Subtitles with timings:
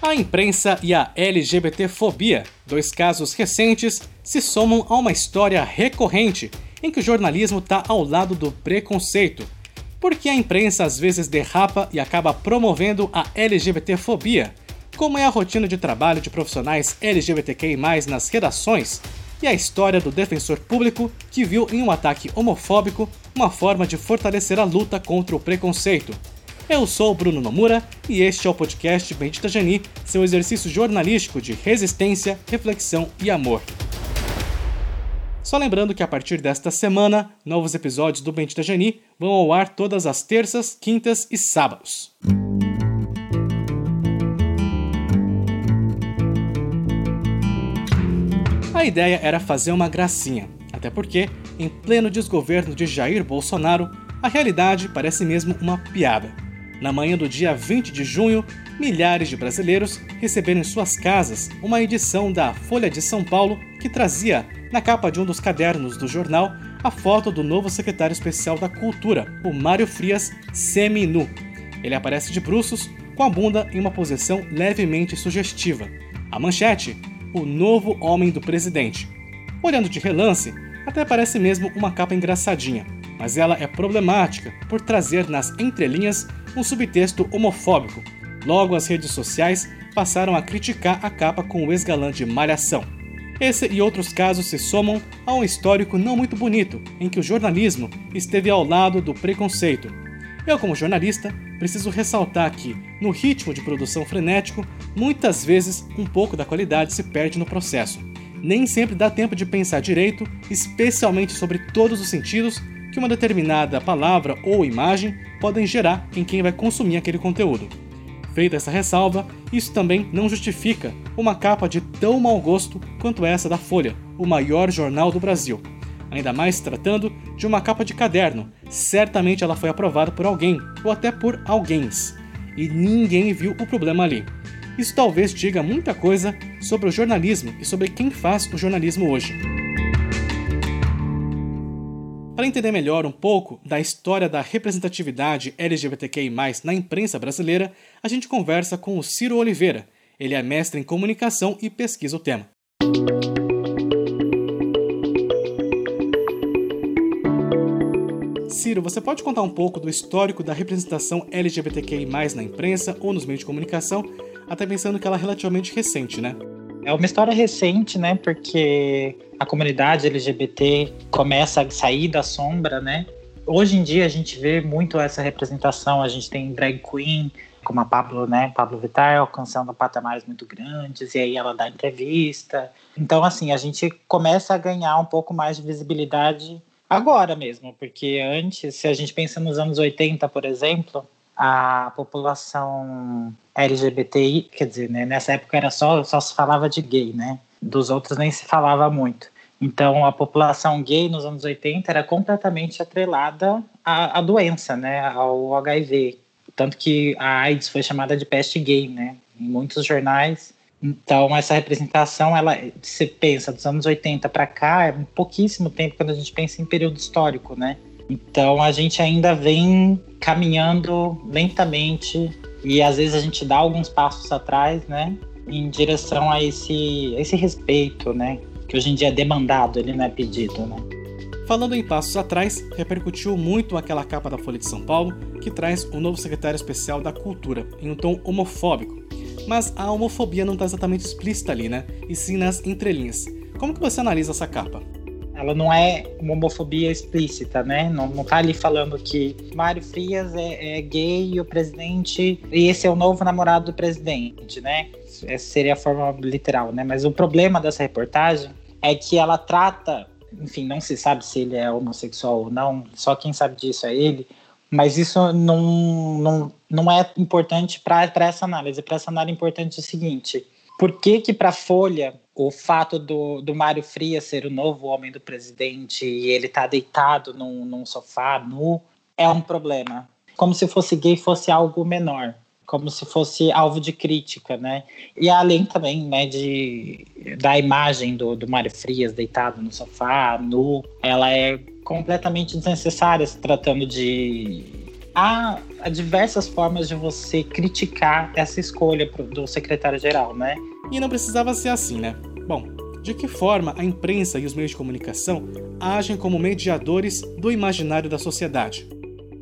[0.00, 6.90] A imprensa e a LGBTfobia, dois casos recentes, se somam a uma história recorrente em
[6.90, 9.44] que o jornalismo está ao lado do preconceito.
[10.00, 14.54] Porque a imprensa às vezes derrapa e acaba promovendo a LGBTfobia,
[14.96, 17.76] como é a rotina de trabalho de profissionais LGBTQI+,
[18.06, 19.00] nas redações,
[19.42, 23.96] e a história do defensor público que viu em um ataque homofóbico uma forma de
[23.96, 26.12] fortalecer a luta contra o preconceito.
[26.68, 31.40] Eu sou o Bruno Nomura e este é o podcast Bendita Geni, seu exercício jornalístico
[31.40, 33.62] de resistência, reflexão e amor.
[35.42, 39.70] Só lembrando que a partir desta semana, novos episódios do Bendita Geni vão ao ar
[39.70, 42.14] todas as terças, quintas e sábados.
[48.74, 53.88] A ideia era fazer uma gracinha, até porque, em pleno desgoverno de Jair Bolsonaro,
[54.22, 56.47] a realidade parece mesmo uma piada.
[56.80, 58.44] Na manhã do dia 20 de junho,
[58.78, 63.88] milhares de brasileiros receberam em suas casas uma edição da Folha de São Paulo que
[63.88, 66.52] trazia, na capa de um dos cadernos do jornal,
[66.82, 71.28] a foto do novo secretário especial da Cultura, o Mário Frias, semi-nu.
[71.82, 75.88] Ele aparece de bruços, com a bunda em uma posição levemente sugestiva.
[76.30, 76.96] A manchete:
[77.34, 79.08] O novo homem do presidente.
[79.60, 80.54] Olhando de relance,
[80.86, 82.86] até parece mesmo uma capa engraçadinha,
[83.18, 88.02] mas ela é problemática por trazer nas entrelinhas um subtexto homofóbico.
[88.44, 92.84] Logo, as redes sociais passaram a criticar a capa com o ex-galã de Malhação.
[93.40, 97.22] Esse e outros casos se somam a um histórico não muito bonito, em que o
[97.22, 99.92] jornalismo esteve ao lado do preconceito.
[100.46, 106.36] Eu, como jornalista, preciso ressaltar que, no ritmo de produção frenético, muitas vezes um pouco
[106.36, 108.00] da qualidade se perde no processo.
[108.42, 112.62] Nem sempre dá tempo de pensar direito, especialmente sobre todos os sentidos
[112.98, 117.68] que uma determinada palavra ou imagem podem gerar em quem vai consumir aquele conteúdo.
[118.34, 123.48] Feita essa ressalva, isso também não justifica uma capa de tão mau gosto quanto essa
[123.48, 125.60] da Folha, o maior jornal do Brasil.
[126.10, 130.90] Ainda mais tratando de uma capa de caderno, certamente ela foi aprovada por alguém ou
[130.90, 132.16] até por alguéms.
[132.56, 134.24] E ninguém viu o problema ali.
[134.76, 139.67] Isso talvez diga muita coisa sobre o jornalismo e sobre quem faz o jornalismo hoje.
[142.38, 146.30] Para entender melhor um pouco da história da representatividade LGBTQI+,
[146.62, 149.88] na imprensa brasileira, a gente conversa com o Ciro Oliveira.
[150.20, 152.48] Ele é mestre em comunicação e pesquisa o tema.
[158.48, 162.06] Ciro, você pode contar um pouco do histórico da representação LGBTQI+,
[162.36, 164.04] na imprensa ou nos meios de comunicação,
[164.48, 166.36] até pensando que ela é relativamente recente, né?
[166.88, 168.14] É uma história recente, né?
[168.14, 173.04] Porque a comunidade LGBT começa a sair da sombra, né?
[173.44, 176.00] Hoje em dia a gente vê muito essa representação.
[176.00, 177.30] A gente tem drag queen,
[177.62, 178.54] como a Pablo, né?
[178.56, 182.72] Pablo Vittar alcançando patamares muito grandes, e aí ela dá entrevista.
[182.96, 188.18] Então, assim, a gente começa a ganhar um pouco mais de visibilidade agora mesmo, porque
[188.18, 191.06] antes, se a gente pensa nos anos 80, por exemplo,
[191.38, 197.12] a população LGBTI, quer dizer, né, nessa época era só, só se falava de gay,
[197.12, 197.38] né?
[197.62, 199.28] Dos outros nem se falava muito.
[199.60, 205.54] Então, a população gay nos anos 80 era completamente atrelada à, à doença, né, ao
[205.54, 206.18] HIV.
[206.56, 210.52] Tanto que a AIDS foi chamada de peste gay, né, em muitos jornais.
[210.82, 216.10] Então, essa representação, ela se pensa dos anos 80 para cá, é pouquíssimo tempo quando
[216.10, 217.76] a gente pensa em período histórico, né?
[218.08, 222.30] Então a gente ainda vem caminhando lentamente
[222.64, 227.36] e às vezes a gente dá alguns passos atrás, né, em direção a esse, esse
[227.36, 230.76] respeito, né, que hoje em dia é demandado, ele não é pedido, né.
[231.46, 235.84] Falando em passos atrás, repercutiu muito aquela capa da Folha de São Paulo que traz
[235.84, 239.02] o novo secretário especial da Cultura, em um tom homofóbico.
[239.46, 241.86] Mas a homofobia não está exatamente explícita ali, né?
[242.06, 243.24] E sim nas entrelinhas.
[243.58, 244.82] Como que você analisa essa capa?
[245.38, 247.88] Ela não é uma homofobia explícita, né?
[247.88, 252.42] Não, não tá ali falando que Mário Frias é, é gay e o presidente.
[252.50, 254.88] E esse é o novo namorado do presidente, né?
[255.22, 256.82] Essa seria a forma literal, né?
[256.82, 258.50] Mas o problema dessa reportagem
[258.82, 260.08] é que ela trata.
[260.42, 263.94] Enfim, não se sabe se ele é homossexual ou não, só quem sabe disso é
[263.94, 264.26] ele.
[264.68, 268.82] Mas isso não, não, não é importante para essa análise.
[268.82, 270.44] Para essa análise é importante o seguinte:
[270.78, 274.86] por que, que para a Folha o fato do, do Mário Frias ser o novo
[274.86, 278.80] homem do presidente e ele tá deitado num, num sofá nu
[279.16, 280.08] é um problema.
[280.36, 282.32] Como se fosse gay fosse algo menor,
[282.64, 284.84] como se fosse alvo de crítica, né?
[285.16, 287.04] E além também, né, de,
[287.40, 293.38] da imagem do, do Mário Frias deitado no sofá, nu, ela é completamente desnecessária se
[293.38, 294.77] tratando de
[295.18, 295.60] há,
[295.90, 300.54] diversas formas de você criticar essa escolha do secretário-geral, né?
[300.92, 302.14] E não precisava ser assim, né?
[302.46, 302.68] Bom,
[303.02, 305.48] de que forma a imprensa e os meios de comunicação
[305.80, 308.88] agem como mediadores do imaginário da sociedade?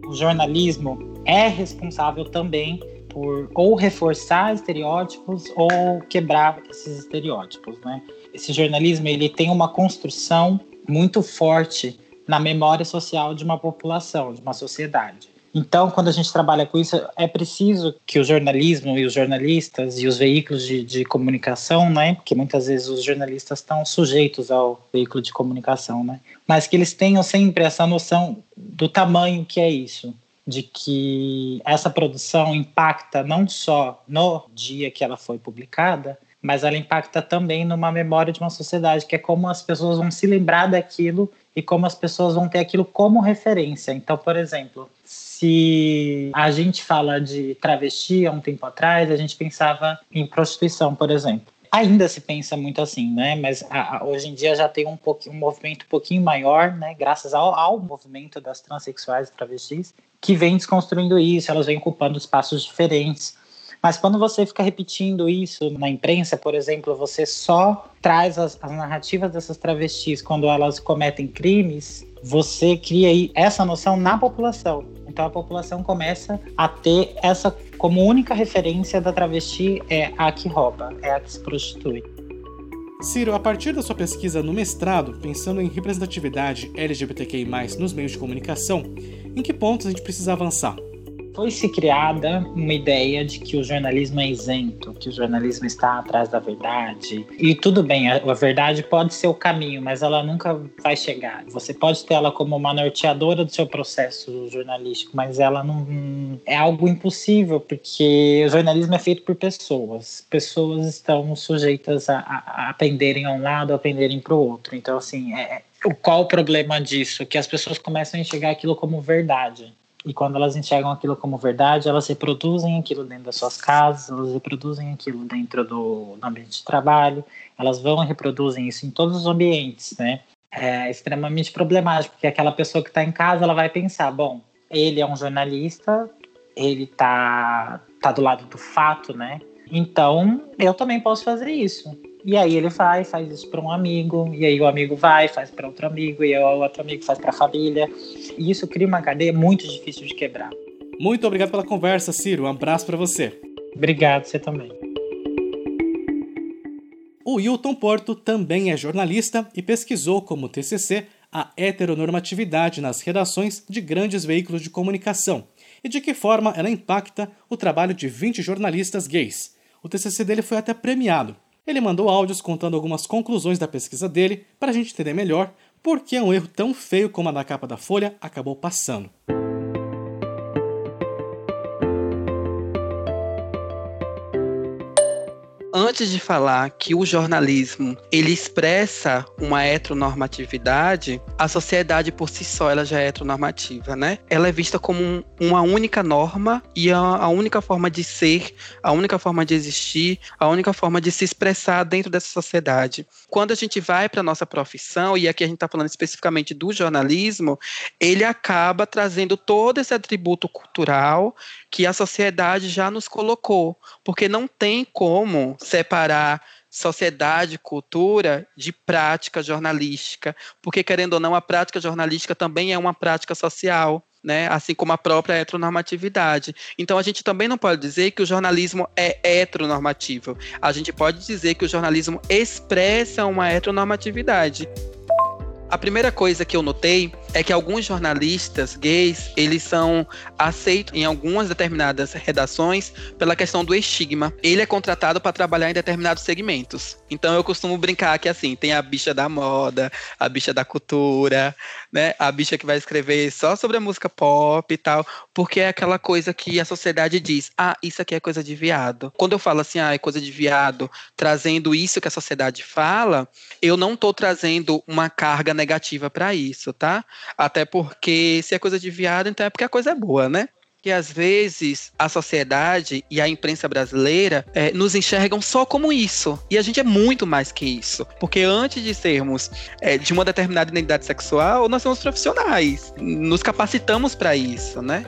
[0.07, 2.81] O jornalismo é responsável também
[3.11, 8.03] por ou reforçar estereótipos ou quebrar esses estereótipos, né?
[8.33, 10.59] Esse jornalismo ele tem uma construção
[10.89, 15.36] muito forte na memória social de uma população, de uma sociedade.
[15.59, 19.99] Então, quando a gente trabalha com isso, é preciso que o jornalismo e os jornalistas
[19.99, 24.87] e os veículos de, de comunicação, né, porque muitas vezes os jornalistas estão sujeitos ao
[24.93, 29.71] veículo de comunicação, né, mas que eles tenham sempre essa noção do tamanho que é
[29.71, 30.15] isso,
[30.47, 36.77] de que essa produção impacta não só no dia que ela foi publicada, mas ela
[36.77, 40.67] impacta também numa memória de uma sociedade, que é como as pessoas vão se lembrar
[40.67, 43.93] daquilo e como as pessoas vão ter aquilo como referência.
[43.93, 44.91] Então, por exemplo,
[45.37, 50.95] se a gente fala de travesti há um tempo atrás, a gente pensava em prostituição,
[50.95, 51.53] por exemplo.
[51.71, 53.37] Ainda se pensa muito assim, né?
[53.37, 54.97] Mas a, a, hoje em dia já tem um,
[55.29, 56.95] um movimento um pouquinho maior, né?
[56.95, 59.93] Graças ao, ao movimento das transexuais e travestis,
[60.23, 63.37] que vem desconstruindo isso, elas vêm ocupando espaços diferentes.
[63.87, 68.73] Mas quando você fica repetindo isso na imprensa, por exemplo, você só traz as, as
[68.73, 74.85] narrativas dessas travestis quando elas cometem crimes, você cria aí essa noção na população.
[75.07, 80.49] Então a população começa a ter essa como única referência da travesti é a que
[80.49, 82.03] rouba, é a que se prostitui.
[83.01, 87.45] Ciro, a partir da sua pesquisa no mestrado, pensando em representatividade LGBTQI+,
[87.79, 88.83] nos meios de comunicação,
[89.37, 90.75] em que pontos a gente precisa avançar?
[91.37, 95.99] Foi se criada uma ideia de que o jornalismo é isento, que o jornalismo está
[95.99, 97.27] atrás da verdade.
[97.39, 101.45] E tudo bem, a, a, verdade pode ser o caminho, mas ela nunca vai chegar.
[101.49, 106.57] Você pode ter ela como uma norteadora do seu processo jornalístico, mas ela não é
[106.57, 110.27] algo impossível, porque o jornalismo é feito por pessoas.
[110.31, 114.75] Pessoas estão sujeitas a, a, a a um lado, a penderem para o outro.
[114.75, 115.63] Então, assim, é, é
[116.01, 117.27] qual o problema disso?
[117.27, 119.75] Que as pessoas começam a enxergar aquilo como verdade.
[120.07, 124.33] E quando elas enxergam aquilo como verdade, elas reproduzem aquilo dentro das suas casas, elas
[124.33, 127.25] reproduzem aquilo dentro do, do ambiente de trabalho,
[127.59, 130.21] elas vão e reproduzem isso em todos os ambientes, né?
[130.53, 135.01] É extremamente problemático, porque aquela pessoa que está em casa, ela vai pensar, bom, ele
[135.01, 136.09] é um jornalista,
[136.55, 139.41] ele está tá do lado do fato, né?
[139.73, 141.99] Então, eu também posso fazer isso.
[142.27, 145.49] E aí ele vai, faz isso para um amigo, e aí o amigo vai, faz
[145.49, 147.89] para outro amigo, e o outro amigo faz para a família.
[148.37, 150.51] E isso cria uma cadeia muito difícil de quebrar.
[150.99, 152.43] Muito obrigado pela conversa, Ciro.
[152.43, 153.41] Um abraço para você.
[153.77, 154.73] Obrigado, você também.
[157.25, 163.81] O Hilton Porto também é jornalista e pesquisou como TCC a heteronormatividade nas redações de
[163.81, 165.47] grandes veículos de comunicação
[165.85, 169.55] e de que forma ela impacta o trabalho de 20 jornalistas gays.
[169.81, 174.45] O TCC dele foi até premiado ele mandou áudios contando algumas conclusões da pesquisa dele
[174.59, 175.53] para a gente entender melhor
[175.83, 179.11] por que um erro tão feio como a da capa da Folha acabou passando.
[185.77, 192.71] Antes de falar que o jornalismo ele expressa uma heteronormatividade, a sociedade por si só
[192.71, 194.19] ela já é heteronormativa, né?
[194.31, 198.55] Ela é vista como um, uma única norma e a, a, única forma de ser,
[198.83, 203.07] a única forma de existir, a única forma de se expressar dentro dessa sociedade.
[203.29, 206.73] Quando a gente vai para nossa profissão e aqui a gente está falando especificamente do
[206.73, 207.59] jornalismo,
[208.01, 211.37] ele acaba trazendo todo esse atributo cultural
[211.71, 219.43] que a sociedade já nos colocou, porque não tem como separar sociedade, cultura de prática
[219.43, 224.03] jornalística, porque querendo ou não, a prática jornalística também é uma prática social.
[224.25, 226.53] Né, assim como a própria heteronormatividade.
[226.77, 230.37] Então a gente também não pode dizer que o jornalismo é heteronormativo.
[230.61, 234.69] A gente pode dizer que o jornalismo expressa uma heteronormatividade.
[235.71, 240.07] A primeira coisa que eu notei é que alguns jornalistas gays, eles são
[240.39, 244.33] aceitos em algumas determinadas redações pela questão do estigma.
[244.43, 246.97] Ele é contratado para trabalhar em determinados segmentos.
[247.11, 251.55] Então eu costumo brincar que assim, tem a bicha da moda, a bicha da cultura,
[251.93, 252.15] né?
[252.19, 255.99] A bicha que vai escrever só sobre a música pop e tal, porque é aquela
[255.99, 259.13] coisa que a sociedade diz: "Ah, isso aqui é coisa de viado".
[259.15, 263.29] Quando eu falo assim: "Ah, é coisa de viado", trazendo isso que a sociedade fala,
[263.61, 267.05] eu não estou trazendo uma carga negativa para isso, tá?
[267.37, 270.49] Até porque se é coisa de viado, então é porque a coisa é boa, né?
[270.87, 276.39] que às vezes a sociedade e a imprensa brasileira é, nos enxergam só como isso.
[276.49, 278.07] E a gente é muito mais que isso.
[278.21, 282.95] Porque antes de sermos é, de uma determinada identidade sexual, nós somos profissionais.
[283.01, 285.05] Nos capacitamos para isso, né?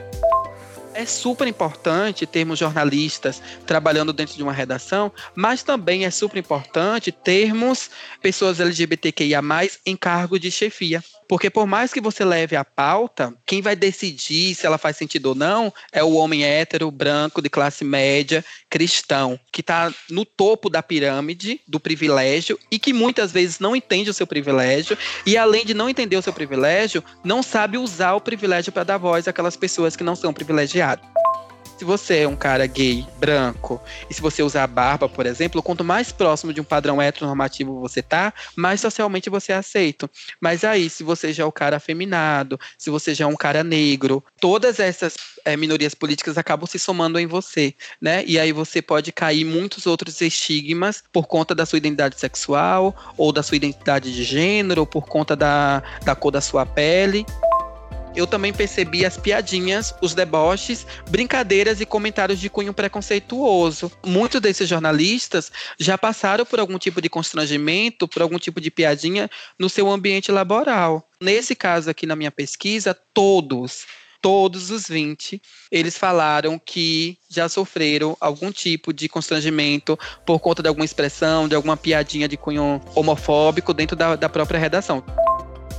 [0.93, 7.09] é super importante termos jornalistas trabalhando dentro de uma redação, mas também é super importante
[7.09, 7.89] termos
[8.21, 9.39] pessoas LGBTQIA
[9.85, 11.01] em cargo de chefia.
[11.29, 15.27] Porque por mais que você leve a pauta, quem vai decidir se ela faz sentido
[15.27, 20.71] ou não é o homem hétero, branco, de classe média, cristão, que está no topo
[20.71, 25.63] da pirâmide do privilégio e que muitas vezes não entende o seu privilégio e além
[25.63, 29.55] de não entender o seu privilégio, não sabe usar o privilégio para dar voz àquelas
[29.55, 31.05] pessoas que não são privilegiadas.
[31.79, 35.81] Se você é um cara gay, branco, e se você usar barba, por exemplo, quanto
[35.81, 40.09] mais próximo de um padrão heteronormativo você tá, mais socialmente você é aceito.
[40.41, 43.63] Mas aí, se você já é o cara afeminado, se você já é um cara
[43.63, 48.25] negro, todas essas é, minorias políticas acabam se somando em você, né?
[48.27, 53.31] E aí você pode cair muitos outros estigmas por conta da sua identidade sexual, ou
[53.31, 57.25] da sua identidade de gênero, ou por conta da, da cor da sua pele
[58.19, 63.91] eu também percebi as piadinhas, os deboches, brincadeiras e comentários de cunho preconceituoso.
[64.05, 69.29] Muitos desses jornalistas já passaram por algum tipo de constrangimento, por algum tipo de piadinha
[69.57, 71.07] no seu ambiente laboral.
[71.21, 73.85] Nesse caso aqui na minha pesquisa, todos
[74.21, 80.67] todos os 20, eles falaram que já sofreram algum tipo de constrangimento por conta de
[80.67, 85.01] alguma expressão, de alguma piadinha de cunho homofóbico dentro da, da própria redação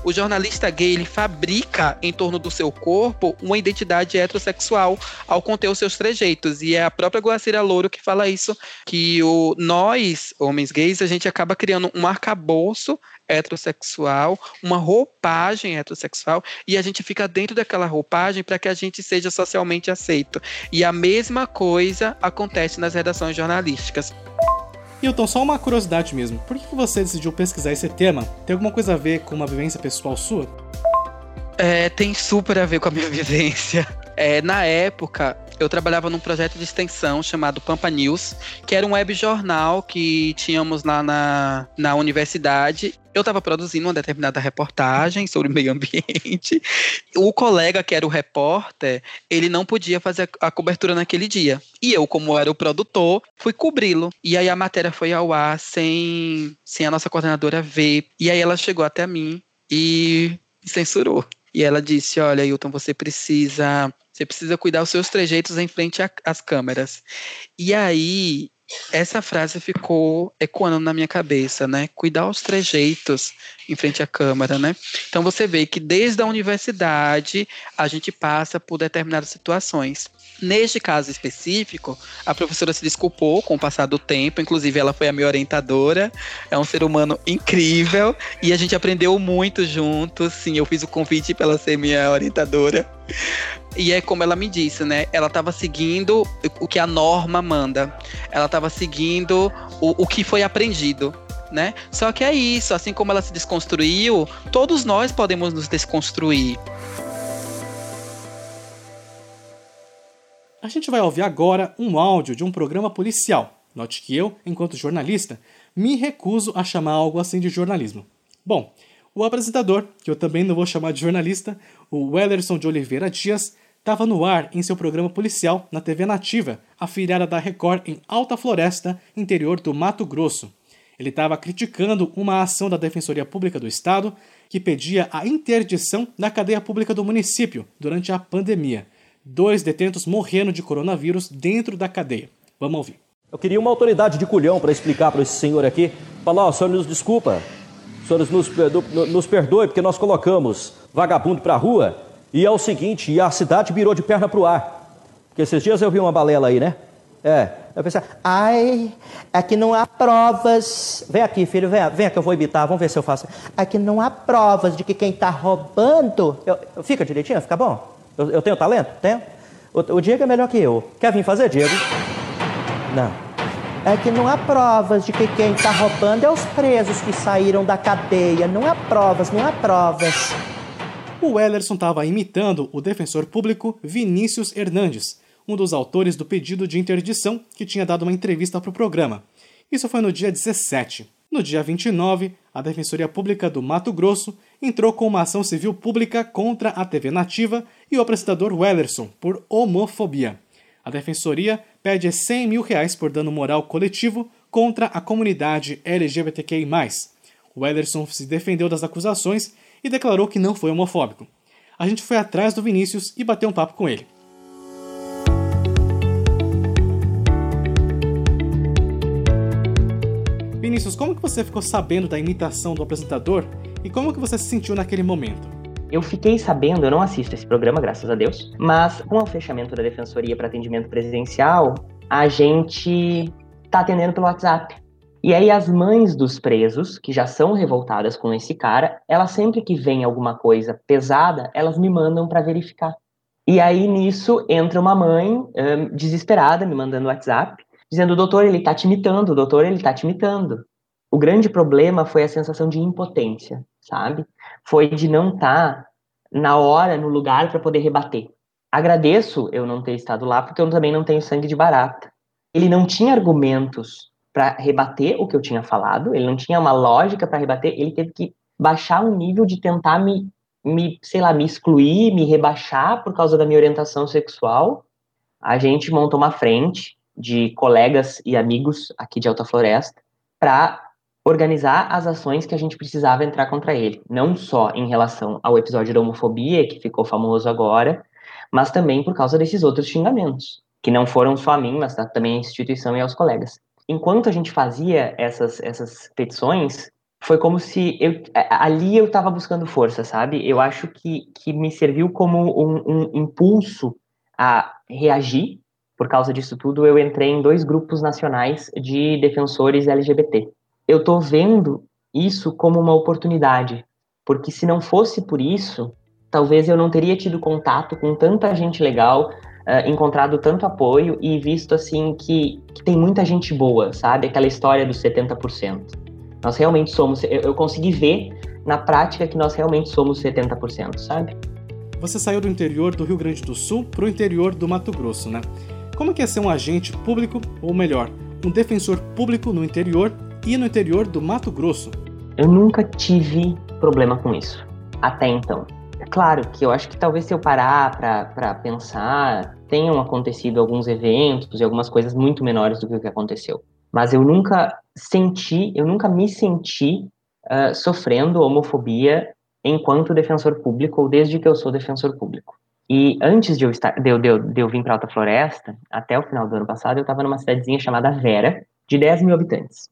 [0.04, 5.68] o jornalista gay ele fabrica em torno do seu corpo uma identidade heterossexual ao conter
[5.68, 6.62] os seus trejeitos.
[6.62, 11.06] E é a própria Guacira Louro que fala isso, que o, nós, homens gays, a
[11.06, 17.86] gente acaba criando um arcabouço heterossexual, uma roupagem heterossexual, e a gente fica dentro daquela
[17.86, 20.42] roupagem para que a gente seja socialmente aceito.
[20.72, 24.12] E a mesma coisa acontece nas redações jornalísticas.
[25.02, 26.38] Hilton, só uma curiosidade mesmo.
[26.46, 28.22] Por que você decidiu pesquisar esse tema?
[28.46, 30.46] Tem alguma coisa a ver com uma vivência pessoal sua?
[31.56, 33.86] É, tem super a ver com a minha vivência.
[34.16, 38.34] É, na época, eu trabalhava num projeto de extensão chamado Pampa News,
[38.66, 42.94] que era um web jornal que tínhamos lá na, na universidade.
[43.12, 46.62] Eu estava produzindo uma determinada reportagem sobre o meio ambiente.
[47.14, 51.60] O colega, que era o repórter, ele não podia fazer a cobertura naquele dia.
[51.82, 54.10] E eu, como era o produtor, fui cobri-lo.
[54.24, 58.06] E aí a matéria foi ao ar sem, sem a nossa coordenadora ver.
[58.18, 61.22] E aí ela chegou até mim e censurou.
[61.52, 66.02] E ela disse: Olha, Hilton, você precisa você precisa cuidar os seus trejeitos em frente
[66.24, 67.02] às câmeras.
[67.58, 68.50] E aí,
[68.92, 71.88] essa frase ficou ecoando na minha cabeça, né?
[71.94, 73.32] Cuidar os trejeitos
[73.68, 74.76] em frente à câmera, né?
[75.08, 77.48] Então você vê que desde a universidade
[77.78, 80.08] a gente passa por determinadas situações.
[80.40, 85.08] Neste caso específico, a professora se desculpou com o passar do tempo, inclusive ela foi
[85.08, 86.12] a minha orientadora,
[86.50, 90.32] é um ser humano incrível e a gente aprendeu muito juntos.
[90.32, 92.88] Sim, eu fiz o convite para ela ser minha orientadora.
[93.76, 95.06] E é como ela me disse, né?
[95.12, 96.26] Ela estava seguindo
[96.60, 97.96] o que a norma manda.
[98.30, 101.14] Ela estava seguindo o, o que foi aprendido.
[101.52, 101.74] Né?
[101.90, 106.56] Só que é isso, assim como ela se desconstruiu, todos nós podemos nos desconstruir.
[110.62, 113.64] A gente vai ouvir agora um áudio de um programa policial.
[113.74, 115.40] Note que eu, enquanto jornalista,
[115.74, 118.06] me recuso a chamar algo assim de jornalismo.
[118.44, 118.72] Bom,
[119.14, 121.58] o apresentador, que eu também não vou chamar de jornalista,
[121.90, 126.60] o Wellerson de Oliveira Dias, estava no ar em seu programa policial na TV Nativa,
[126.78, 130.52] afiliada da Record em Alta Floresta, interior do Mato Grosso.
[130.98, 134.14] Ele estava criticando uma ação da Defensoria Pública do Estado
[134.50, 138.86] que pedia a interdição da cadeia pública do município durante a pandemia
[139.24, 142.30] dois detentos morrendo de coronavírus dentro da cadeia.
[142.58, 142.96] Vamos ouvir.
[143.30, 145.92] Eu queria uma autoridade de culhão para explicar para esse senhor aqui.
[146.24, 147.40] Falar, oh, o senhor nos desculpa,
[148.02, 152.58] o senhor nos, nos perdoe porque nós colocamos vagabundo para a rua e é o
[152.58, 154.80] seguinte, a cidade virou de perna para o ar.
[155.28, 156.74] Porque esses dias eu vi uma balela aí, né?
[157.22, 158.92] É, eu pensei, ai,
[159.32, 161.04] aqui não há provas.
[161.10, 163.26] Vem aqui, filho, vem, vem que eu vou imitar, vamos ver se eu faço.
[163.56, 166.38] Aqui não há provas de que quem está roubando.
[166.46, 167.86] Eu, fica direitinho, fica bom?
[168.16, 168.88] Eu, eu tenho talento?
[169.02, 169.20] Tenho.
[169.72, 170.88] O, o, Diego é melhor que eu.
[170.98, 171.74] Quer vir fazer, Diego?
[172.94, 173.10] Não.
[173.84, 177.64] É que não há provas de que quem está roubando é os presos que saíram
[177.64, 178.46] da cadeia.
[178.46, 180.34] Não há provas, não há provas.
[181.22, 186.78] O Ellerson estava imitando o defensor público Vinícius Hernandes, um dos autores do pedido de
[186.78, 189.22] interdição que tinha dado uma entrevista para o programa.
[189.70, 191.06] Isso foi no dia 17.
[191.30, 196.24] No dia 29, a Defensoria Pública do Mato Grosso entrou com uma ação civil pública
[196.24, 200.40] contra a TV Nativa e o apresentador Wellerson por homofobia.
[200.82, 206.66] A Defensoria pede 100 mil reais por dano moral coletivo contra a comunidade LGBTQI+.
[207.54, 211.26] Wellerson se defendeu das acusações e declarou que não foi homofóbico.
[211.78, 214.06] A gente foi atrás do Vinícius e bateu um papo com ele.
[220.60, 223.44] Vinícius, como que você ficou sabendo da imitação do apresentador
[223.82, 225.48] e como que você se sentiu naquele momento?
[225.90, 229.74] Eu fiquei sabendo, eu não assisto esse programa, graças a Deus, mas com o fechamento
[229.74, 231.74] da defensoria para atendimento presidencial,
[232.08, 233.32] a gente
[233.70, 234.79] tá atendendo pelo WhatsApp.
[235.22, 239.60] E aí as mães dos presos, que já são revoltadas com esse cara, elas sempre
[239.60, 242.94] que vem alguma coisa pesada, elas me mandam para verificar.
[243.46, 248.74] E aí nisso entra uma mãe um, desesperada me mandando WhatsApp, dizendo: "Doutor, ele tá
[248.74, 250.64] te imitando, doutor, ele tá te imitando".
[251.10, 254.24] O grande problema foi a sensação de impotência, sabe?
[254.66, 255.86] Foi de não estar tá
[256.32, 258.28] na hora, no lugar para poder rebater.
[258.72, 262.10] Agradeço eu não ter estado lá, porque eu também não tenho sangue de barata.
[262.54, 264.09] Ele não tinha argumentos
[264.40, 267.90] para rebater o que eu tinha falado, ele não tinha uma lógica para rebater, ele
[267.90, 270.30] teve que baixar o nível de tentar me,
[270.64, 274.86] me, sei lá, me excluir, me rebaixar por causa da minha orientação sexual.
[275.38, 280.00] A gente montou uma frente de colegas e amigos aqui de Alta Floresta
[280.38, 280.88] para
[281.22, 285.58] organizar as ações que a gente precisava entrar contra ele, não só em relação ao
[285.58, 288.02] episódio da homofobia, que ficou famoso agora,
[288.50, 292.36] mas também por causa desses outros xingamentos, que não foram só a mim, mas também
[292.36, 296.88] à instituição e aos colegas enquanto a gente fazia essas, essas petições,
[297.20, 300.48] foi como se eu, ali eu estava buscando força, sabe?
[300.48, 303.96] Eu acho que, que me serviu como um, um, impulso
[304.38, 305.58] a reagir.
[305.96, 310.48] Por causa disso tudo, eu entrei em dois grupos nacionais de defensores LGBT.
[310.86, 313.84] Eu estou vendo isso como uma oportunidade,
[314.24, 315.92] porque se não fosse por isso,
[316.30, 319.30] talvez eu não teria tido contato com tanta gente legal,
[319.66, 324.26] uh, encontrado tanto apoio e visto assim que, que, tem muita gente boa, sabe?
[324.26, 325.80] Aquela história dos 70%.
[326.42, 328.30] Nós realmente somos, eu, eu consegui ver
[328.64, 331.36] na prática que nós realmente somos 70%, sabe?
[332.00, 335.28] Você saiu do interior do Rio Grande do Sul para o interior do Mato Grosso,
[335.28, 335.40] né?
[335.96, 338.08] Como que é ser um agente público, ou melhor,
[338.44, 340.12] um defensor público no interior
[340.46, 341.90] e no interior do Mato Grosso?
[342.38, 344.66] Eu nunca tive problema com isso,
[345.02, 345.66] até então.
[346.10, 347.96] Claro que eu acho que talvez se eu parar
[348.34, 353.06] para pensar, tenham acontecido alguns eventos e algumas coisas muito menores do que o que
[353.06, 353.62] aconteceu.
[353.92, 357.08] Mas eu nunca senti, eu nunca me senti
[357.46, 359.32] uh, sofrendo homofobia
[359.64, 362.56] enquanto defensor público ou desde que eu sou defensor público.
[362.88, 365.76] E antes de eu, estar, de eu, de eu, de eu vir para Alta Floresta,
[365.88, 369.34] até o final do ano passado, eu estava numa cidadezinha chamada Vera, de 10 mil
[369.34, 369.88] habitantes.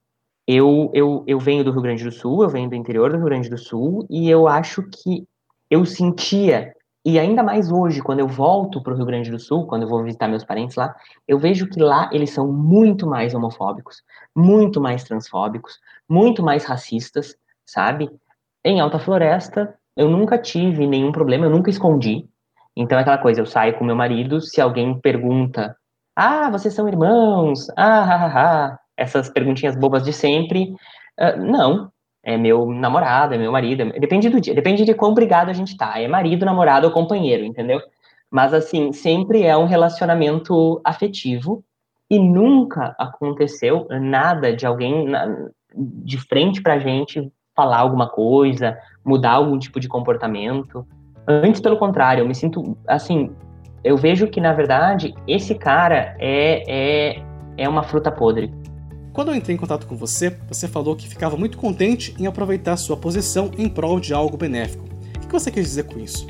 [0.48, 3.26] Eu, eu, eu venho do Rio Grande do Sul, eu venho do interior do Rio
[3.26, 5.28] Grande do Sul, e eu acho que
[5.70, 9.66] eu sentia, e ainda mais hoje, quando eu volto para o Rio Grande do Sul,
[9.66, 10.94] quando eu vou visitar meus parentes lá,
[11.26, 14.02] eu vejo que lá eles são muito mais homofóbicos,
[14.35, 15.78] muito mais transfóbicos,
[16.09, 18.11] muito mais racistas, sabe?
[18.64, 22.28] Em Alta Floresta, eu nunca tive nenhum problema, eu nunca escondi.
[22.76, 25.76] Então é aquela coisa, eu saio com meu marido, se alguém pergunta,
[26.14, 30.74] ah, vocês são irmãos, ah, ha, ha, ha, essas perguntinhas bobas de sempre,
[31.18, 31.90] uh, não,
[32.22, 33.98] é meu namorado, é meu marido, é...
[33.98, 37.44] depende do dia, depende de quão brigado a gente tá, é marido, namorado ou companheiro,
[37.44, 37.81] entendeu?
[38.31, 41.64] Mas assim, sempre é um relacionamento afetivo
[42.11, 45.48] e nunca aconteceu nada de alguém na...
[45.74, 50.87] de frente pra gente falar alguma coisa, mudar algum tipo de comportamento.
[51.26, 53.35] Antes, pelo contrário, eu me sinto assim,
[53.83, 57.22] eu vejo que na verdade esse cara é é,
[57.57, 58.52] é uma fruta podre
[59.18, 62.76] quando eu entrei em contato com você, você falou que ficava muito contente em aproveitar
[62.76, 64.85] sua posição em prol de algo benéfico.
[65.16, 66.24] O que você quer dizer com isso?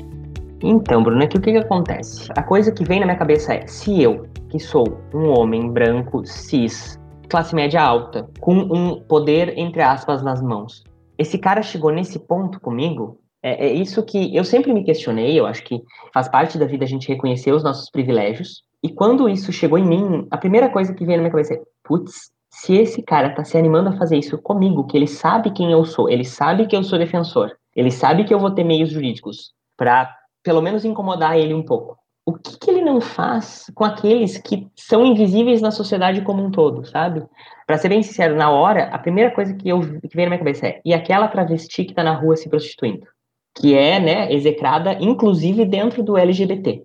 [0.63, 2.27] Então, Bruno, aqui o que, que acontece?
[2.35, 6.25] A coisa que vem na minha cabeça é: se eu, que sou um homem branco,
[6.25, 6.99] cis,
[7.29, 10.83] classe média alta, com um poder, entre aspas, nas mãos,
[11.15, 15.45] esse cara chegou nesse ponto comigo, é, é, isso que eu sempre me questionei, eu
[15.45, 15.79] acho que
[16.11, 18.63] faz parte da vida a gente reconhecer os nossos privilégios.
[18.81, 21.61] E quando isso chegou em mim, a primeira coisa que veio na minha cabeça é:
[21.83, 25.71] putz, se esse cara tá se animando a fazer isso comigo, que ele sabe quem
[25.71, 28.89] eu sou, ele sabe que eu sou defensor, ele sabe que eu vou ter meios
[28.89, 31.97] jurídicos para pelo menos incomodar ele um pouco.
[32.25, 36.51] O que, que, ele não faz com aqueles que são invisíveis na sociedade como um
[36.51, 37.23] todo, sabe?
[37.65, 40.37] Para ser bem sincero, na hora, a primeira coisa que, eu, que veio na minha
[40.37, 43.05] cabeça é: e aquela travesti que tá na rua se prostituindo?
[43.55, 46.83] Que é, né, execrada, inclusive dentro do LGBT.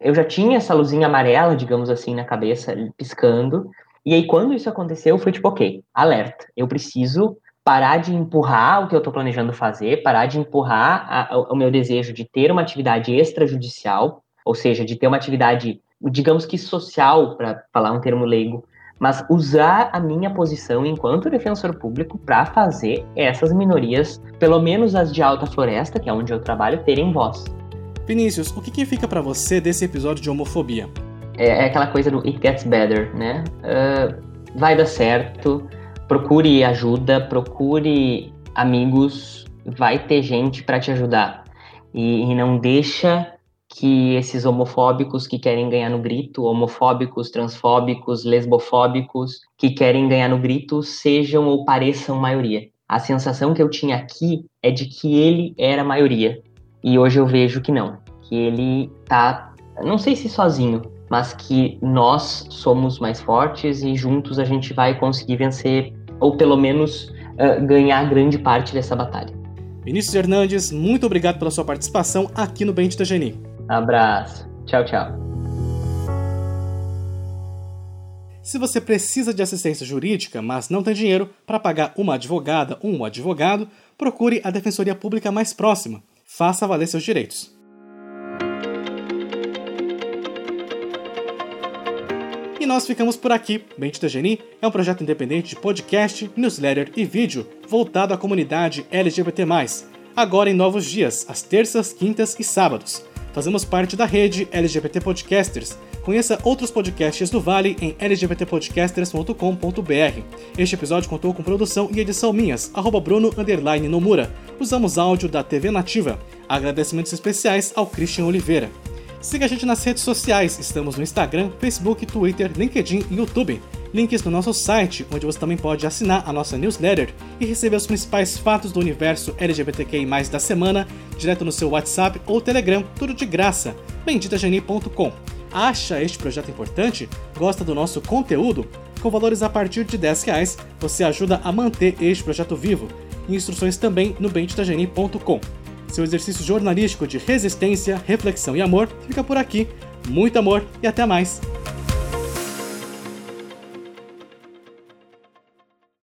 [0.00, 3.68] Eu já tinha essa luzinha amarela, digamos assim, na cabeça, piscando,
[4.06, 8.88] e aí, quando isso aconteceu, foi tipo, ok, alerta, eu preciso parar de empurrar o
[8.88, 12.52] que eu estou planejando fazer, parar de empurrar a, a, o meu desejo de ter
[12.52, 18.00] uma atividade extrajudicial, ou seja, de ter uma atividade, digamos que social, para falar um
[18.00, 18.62] termo leigo,
[18.98, 25.12] mas usar a minha posição enquanto defensor público para fazer essas minorias, pelo menos as
[25.12, 27.44] de alta floresta, que é onde eu trabalho, terem voz.
[28.06, 30.90] Vinícius, o que, que fica para você desse episódio de homofobia?
[31.36, 33.44] É, é aquela coisa do it gets better, né?
[33.60, 35.68] Uh, vai dar certo,
[36.08, 41.44] procure ajuda, procure amigos, vai ter gente para te ajudar.
[41.92, 43.32] E, e, não deixa
[43.68, 50.38] que esses homofóbicos que querem ganhar no grito, homofóbicos, transfóbicos, lesbofóbicos, que querem ganhar no
[50.38, 52.68] grito, sejam ou pareçam maioria.
[52.88, 56.40] A sensação que eu tinha aqui é de que ele era maioria.
[56.82, 57.98] E hoje eu vejo que não.
[58.22, 64.38] Que ele tá, não sei se sozinho, mas que nós somos mais fortes e juntos
[64.38, 69.34] a gente vai conseguir vencer, ou pelo menos uh, ganhar grande parte dessa batalha.
[69.84, 73.38] Vinícius Hernandes, muito obrigado pela sua participação aqui no Bendita Geni.
[73.68, 74.48] Abraço.
[74.64, 75.24] Tchau, tchau.
[78.42, 82.90] Se você precisa de assistência jurídica, mas não tem dinheiro para pagar uma advogada ou
[82.90, 86.02] um advogado, procure a Defensoria Pública mais próxima.
[86.26, 87.54] Faça valer seus direitos.
[92.64, 93.62] E nós ficamos por aqui.
[93.76, 99.44] Bendita Geni é um projeto independente de podcast, newsletter e vídeo voltado à comunidade LGBT+,
[100.16, 103.04] agora em novos dias, às terças, quintas e sábados.
[103.34, 105.76] Fazemos parte da rede LGBT Podcasters.
[106.02, 110.22] Conheça outros podcasts do Vale em lgbtpodcasters.com.br.
[110.56, 113.30] Este episódio contou com produção e edição minhas, arroba Bruno
[113.90, 114.34] Nomura.
[114.58, 116.18] Usamos áudio da TV Nativa.
[116.48, 118.70] Agradecimentos especiais ao Christian Oliveira.
[119.24, 123.58] Siga a gente nas redes sociais, estamos no Instagram, Facebook, Twitter, LinkedIn e YouTube.
[123.94, 127.86] Links no nosso site, onde você também pode assinar a nossa newsletter e receber os
[127.86, 133.24] principais fatos do universo LGBTQI+, da semana, direto no seu WhatsApp ou Telegram, tudo de
[133.24, 133.74] graça.
[134.04, 135.10] benditageni.com.
[135.50, 137.08] Acha este projeto importante?
[137.34, 138.68] Gosta do nosso conteúdo?
[139.00, 142.88] Com valores a partir de 10 reais, você ajuda a manter este projeto vivo.
[143.26, 145.63] Instruções também no benditageni.com.
[145.88, 149.68] Seu exercício jornalístico de resistência, reflexão e amor fica por aqui.
[150.08, 151.40] Muito amor e até mais!